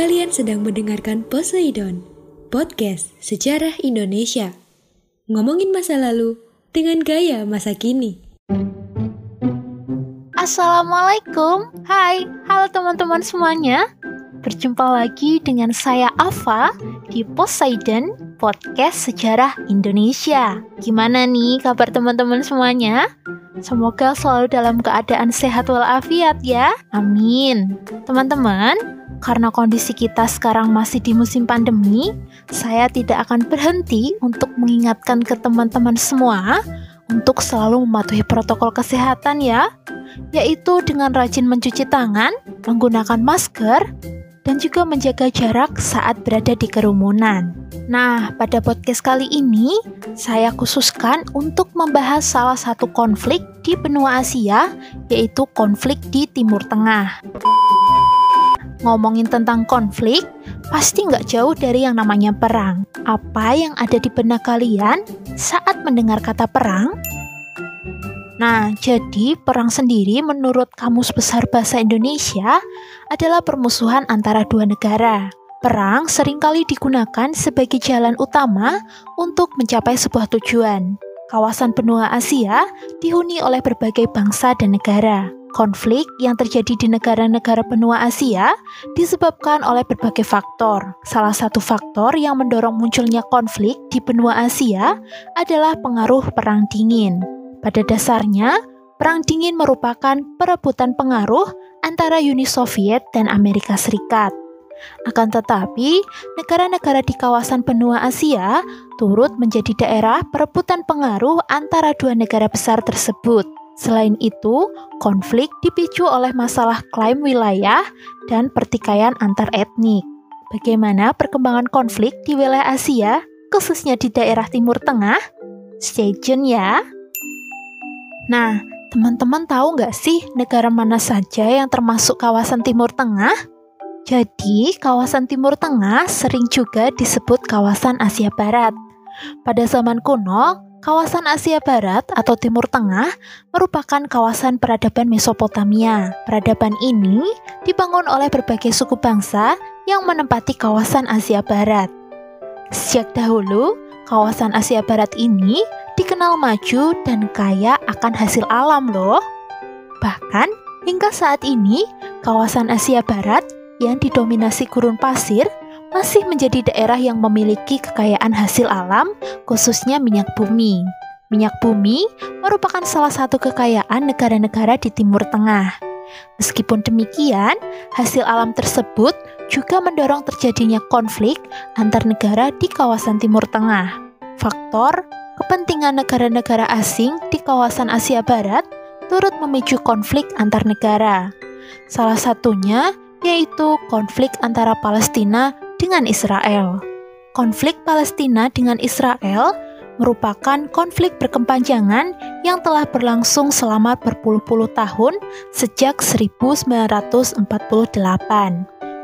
[0.00, 2.00] Kalian sedang mendengarkan Poseidon,
[2.48, 4.56] podcast sejarah Indonesia.
[5.28, 6.40] Ngomongin masa lalu
[6.72, 8.16] dengan gaya masa kini.
[10.40, 13.92] Assalamualaikum, hai, halo teman-teman semuanya.
[14.40, 16.72] Berjumpa lagi dengan saya Ava
[17.12, 20.64] di Poseidon Podcast Sejarah Indonesia.
[20.80, 23.04] Gimana nih kabar teman-teman semuanya?
[23.60, 26.72] Semoga selalu dalam keadaan sehat walafiat ya.
[26.96, 27.76] Amin.
[28.08, 32.10] Teman-teman, karena kondisi kita sekarang masih di musim pandemi,
[32.48, 36.64] saya tidak akan berhenti untuk mengingatkan ke teman-teman semua
[37.12, 39.68] untuk selalu mematuhi protokol kesehatan ya,
[40.32, 42.32] yaitu dengan rajin mencuci tangan,
[42.64, 43.82] menggunakan masker,
[44.46, 47.52] dan juga menjaga jarak saat berada di kerumunan.
[47.90, 49.74] Nah, pada podcast kali ini
[50.14, 54.70] saya khususkan untuk membahas salah satu konflik di benua Asia,
[55.10, 57.20] yaitu konflik di Timur Tengah.
[58.80, 60.24] Ngomongin tentang konflik,
[60.72, 62.88] pasti nggak jauh dari yang namanya perang.
[63.04, 65.04] Apa yang ada di benak kalian
[65.36, 66.96] saat mendengar kata perang?
[68.40, 72.56] Nah, jadi perang sendiri menurut Kamus Besar Bahasa Indonesia
[73.12, 75.28] adalah permusuhan antara dua negara.
[75.60, 78.80] Perang sering kali digunakan sebagai jalan utama
[79.20, 80.96] untuk mencapai sebuah tujuan.
[81.28, 82.64] Kawasan benua Asia
[83.04, 85.39] dihuni oleh berbagai bangsa dan negara.
[85.50, 88.54] Konflik yang terjadi di negara-negara benua Asia
[88.94, 90.94] disebabkan oleh berbagai faktor.
[91.02, 94.94] Salah satu faktor yang mendorong munculnya konflik di benua Asia
[95.34, 97.18] adalah pengaruh Perang Dingin.
[97.60, 98.62] Pada dasarnya,
[98.96, 101.50] Perang Dingin merupakan perebutan pengaruh
[101.82, 104.30] antara Uni Soviet dan Amerika Serikat.
[105.04, 106.00] Akan tetapi,
[106.40, 108.64] negara-negara di kawasan benua Asia
[108.96, 113.59] turut menjadi daerah perebutan pengaruh antara dua negara besar tersebut.
[113.80, 114.68] Selain itu,
[115.00, 117.80] konflik dipicu oleh masalah klaim wilayah
[118.28, 120.04] dan pertikaian antar etnik.
[120.52, 125.16] Bagaimana perkembangan konflik di wilayah Asia, khususnya di daerah Timur Tengah?
[125.80, 126.84] Stay tune ya!
[128.28, 128.60] Nah,
[128.92, 133.32] teman-teman tahu nggak sih negara mana saja yang termasuk kawasan Timur Tengah?
[134.04, 138.76] Jadi, kawasan Timur Tengah sering juga disebut kawasan Asia Barat.
[139.40, 143.12] Pada zaman kuno, kawasan Asia Barat atau Timur Tengah
[143.52, 146.16] merupakan kawasan peradaban Mesopotamia.
[146.24, 147.20] Peradaban ini
[147.68, 151.92] dibangun oleh berbagai suku bangsa yang menempati kawasan Asia Barat.
[152.72, 153.76] Sejak dahulu,
[154.08, 155.60] kawasan Asia Barat ini
[156.00, 159.20] dikenal maju dan kaya akan hasil alam loh.
[160.00, 160.48] Bahkan,
[160.88, 161.84] hingga saat ini,
[162.24, 163.44] kawasan Asia Barat
[163.84, 165.44] yang didominasi gurun pasir
[165.90, 169.10] masih menjadi daerah yang memiliki kekayaan hasil alam,
[169.46, 170.82] khususnya minyak bumi.
[171.30, 172.02] Minyak bumi
[172.42, 175.78] merupakan salah satu kekayaan negara-negara di Timur Tengah.
[176.42, 177.54] Meskipun demikian,
[177.94, 179.14] hasil alam tersebut
[179.46, 181.38] juga mendorong terjadinya konflik
[181.78, 183.94] antar negara di kawasan Timur Tengah.
[184.42, 185.06] Faktor
[185.38, 188.66] kepentingan negara-negara asing di kawasan Asia Barat
[189.06, 191.30] turut memicu konflik antar negara.
[191.86, 192.90] Salah satunya
[193.22, 196.76] yaitu konflik antara Palestina dengan Israel.
[197.32, 199.56] Konflik Palestina dengan Israel
[199.96, 202.12] merupakan konflik berkepanjangan
[202.44, 205.16] yang telah berlangsung selama berpuluh-puluh tahun
[205.56, 207.40] sejak 1948.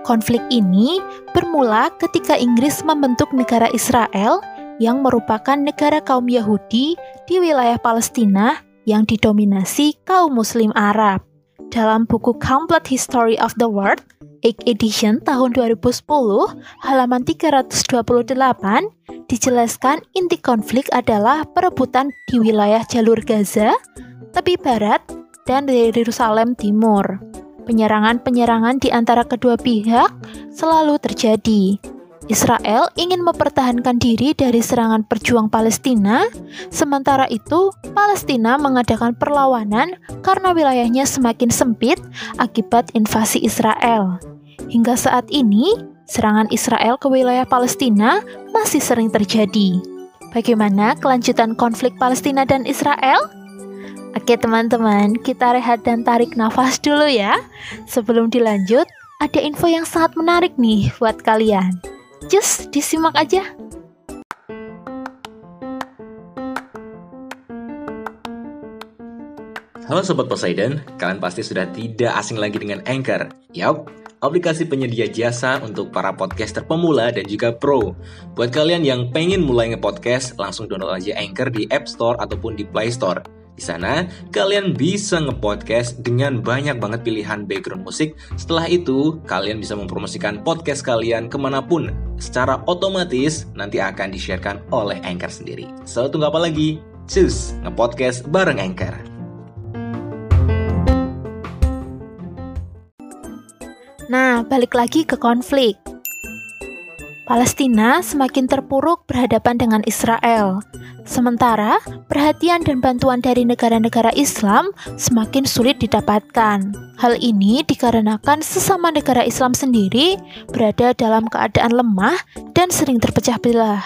[0.05, 1.01] Konflik ini
[1.33, 4.45] bermula ketika Inggris membentuk negara Israel
[4.77, 6.95] yang merupakan negara kaum Yahudi
[7.25, 11.25] di wilayah Palestina yang didominasi kaum Muslim Arab.
[11.75, 14.01] Dalam buku Complete History of the World,
[14.43, 16.05] 8 edition tahun 2010,
[16.85, 18.93] halaman 328,
[19.31, 23.73] dijelaskan inti konflik adalah perebutan di wilayah jalur Gaza,
[24.37, 25.01] tepi barat,
[25.47, 27.23] dan Yerusalem Timur.
[27.67, 30.11] Penyerangan-penyerangan di antara kedua pihak
[30.55, 31.96] selalu terjadi.
[32.27, 36.27] Israel ingin mempertahankan diri dari serangan perjuang Palestina,
[36.75, 39.95] sementara itu Palestina mengadakan perlawanan
[40.27, 42.03] karena wilayahnya semakin sempit
[42.43, 44.19] akibat invasi Israel.
[44.67, 45.71] Hingga saat ini,
[46.11, 48.19] serangan Israel ke wilayah Palestina
[48.51, 49.79] masih sering terjadi.
[50.35, 53.31] Bagaimana kelanjutan konflik Palestina dan Israel?
[54.19, 57.39] Oke teman-teman, kita rehat dan tarik nafas dulu ya.
[57.87, 58.91] Sebelum dilanjut,
[59.23, 61.96] ada info yang sangat menarik nih buat kalian.
[62.25, 63.45] Just disimak aja.
[69.87, 73.31] Halo Sobat Poseidon, kalian pasti sudah tidak asing lagi dengan Anchor.
[73.55, 73.87] Yap,
[74.25, 77.95] aplikasi penyedia jasa untuk para podcaster pemula dan juga pro.
[78.35, 82.67] Buat kalian yang pengen mulai nge-podcast, langsung download aja Anchor di App Store ataupun di
[82.67, 83.46] Play Store.
[83.57, 84.05] Di sana,
[84.37, 88.13] kalian bisa nge-podcast dengan banyak banget pilihan background musik.
[88.37, 91.89] Setelah itu, kalian bisa mempromosikan podcast kalian ke mana pun.
[92.21, 95.73] Secara otomatis, nanti akan di-sharekan oleh Anchor sendiri.
[95.89, 96.85] So, tunggu apa lagi?
[97.09, 98.93] Cus, nge-podcast bareng Anchor.
[104.13, 105.81] Nah, balik lagi ke konflik.
[107.27, 110.63] Palestina semakin terpuruk berhadapan dengan Israel.
[111.03, 116.71] Sementara, perhatian dan bantuan dari negara-negara Islam semakin sulit didapatkan.
[117.03, 120.15] Hal ini dikarenakan sesama negara Islam sendiri
[120.55, 122.15] berada dalam keadaan lemah
[122.55, 123.83] dan sering terpecah belah.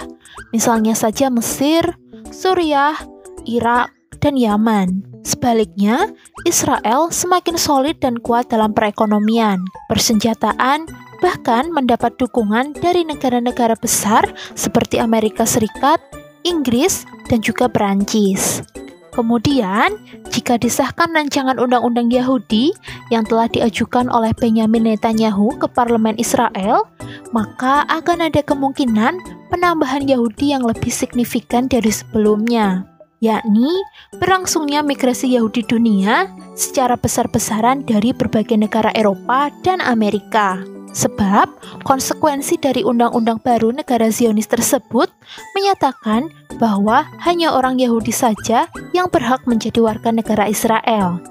[0.53, 1.97] Misalnya saja Mesir,
[2.29, 3.01] Suriah,
[3.49, 3.89] Irak,
[4.21, 5.09] dan Yaman.
[5.25, 6.13] Sebaliknya,
[6.45, 10.89] Israel semakin solid dan kuat dalam perekonomian, persenjataan,
[11.21, 14.27] bahkan mendapat dukungan dari negara-negara besar
[14.57, 16.01] seperti Amerika Serikat,
[16.43, 18.65] Inggris, dan juga Perancis.
[19.11, 19.99] Kemudian,
[20.31, 22.71] jika disahkan rancangan undang-undang Yahudi
[23.11, 26.87] yang telah diajukan oleh Benjamin Netanyahu ke parlemen Israel,
[27.35, 29.19] maka akan ada kemungkinan
[29.51, 32.87] penambahan Yahudi yang lebih signifikan dari sebelumnya
[33.21, 33.69] yakni
[34.17, 36.25] berlangsungnya migrasi Yahudi dunia
[36.57, 40.80] secara besar-besaran dari berbagai negara Eropa dan Amerika.
[40.91, 41.47] Sebab
[41.87, 45.07] konsekuensi dari undang-undang baru negara Zionis tersebut
[45.55, 46.27] menyatakan
[46.59, 51.23] bahwa hanya orang Yahudi saja yang berhak menjadi warga negara Israel.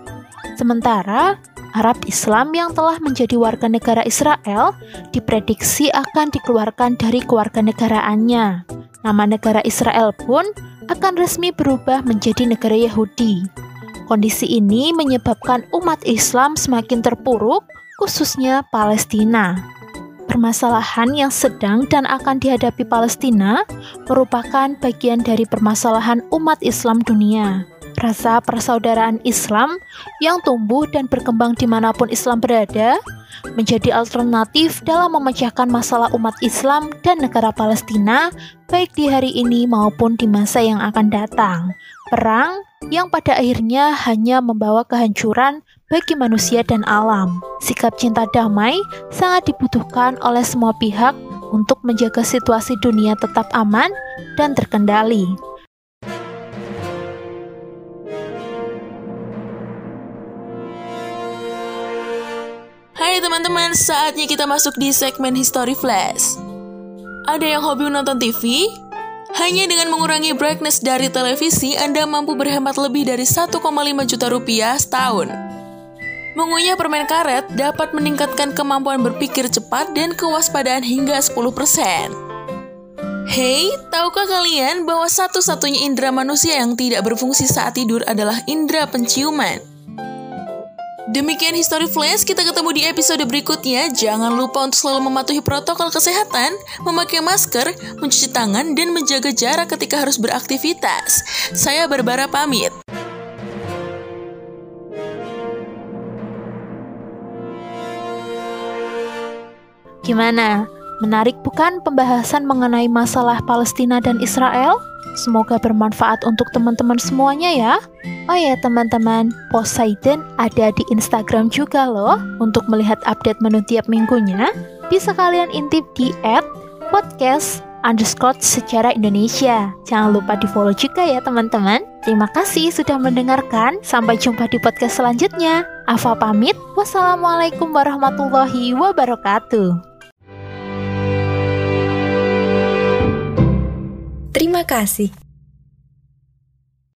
[0.56, 1.40] Sementara
[1.76, 4.74] Arab Islam yang telah menjadi warga negara Israel
[5.14, 8.46] diprediksi akan dikeluarkan dari kewarganegaraannya.
[9.06, 10.44] Nama negara Israel pun
[10.90, 13.46] akan resmi berubah menjadi negara Yahudi.
[14.10, 17.62] Kondisi ini menyebabkan umat Islam semakin terpuruk,
[18.00, 19.60] khususnya Palestina.
[20.32, 23.68] Permasalahan yang sedang dan akan dihadapi Palestina
[24.08, 27.68] merupakan bagian dari permasalahan umat Islam dunia.
[28.00, 29.76] Rasa persaudaraan Islam
[30.24, 32.96] yang tumbuh dan berkembang di mana pun Islam berada
[33.60, 38.32] menjadi alternatif dalam memecahkan masalah umat Islam dan negara Palestina,
[38.72, 41.76] baik di hari ini maupun di masa yang akan datang.
[42.08, 47.42] Perang yang pada akhirnya hanya membawa kehancuran bagi manusia dan alam.
[47.60, 48.78] Sikap cinta damai
[49.10, 51.18] sangat dibutuhkan oleh semua pihak
[51.50, 53.90] untuk menjaga situasi dunia tetap aman
[54.38, 55.26] dan terkendali.
[62.94, 66.38] Hai teman-teman, saatnya kita masuk di segmen History Flash.
[67.26, 68.70] Ada yang hobi menonton TV?
[69.30, 73.62] Hanya dengan mengurangi brightness dari televisi, Anda mampu berhemat lebih dari 1,5
[74.10, 75.49] juta rupiah setahun.
[76.40, 81.36] Mengunyah permen karet dapat meningkatkan kemampuan berpikir cepat dan kewaspadaan hingga 10%.
[83.28, 89.60] Hey, tahukah kalian bahwa satu-satunya indera manusia yang tidak berfungsi saat tidur adalah indera penciuman?
[91.12, 93.92] Demikian History Flash, kita ketemu di episode berikutnya.
[93.92, 96.56] Jangan lupa untuk selalu mematuhi protokol kesehatan,
[96.88, 97.68] memakai masker,
[98.00, 101.20] mencuci tangan, dan menjaga jarak ketika harus beraktivitas.
[101.52, 102.72] Saya Barbara pamit.
[110.10, 110.66] Gimana?
[111.06, 114.82] Menarik bukan pembahasan mengenai masalah Palestina dan Israel?
[115.14, 117.76] Semoga bermanfaat untuk teman-teman semuanya ya.
[118.26, 122.18] Oh ya teman-teman, Poseidon ada di Instagram juga loh.
[122.42, 124.50] Untuk melihat update menu tiap minggunya,
[124.90, 126.44] bisa kalian intip di at
[126.90, 129.70] podcast underscore secara Indonesia.
[129.86, 131.86] Jangan lupa di follow juga ya teman-teman.
[132.02, 133.78] Terima kasih sudah mendengarkan.
[133.86, 135.64] Sampai jumpa di podcast selanjutnya.
[135.86, 136.58] Afa pamit.
[136.74, 139.89] Wassalamualaikum warahmatullahi wabarakatuh.
[144.30, 145.29] Terima kasih.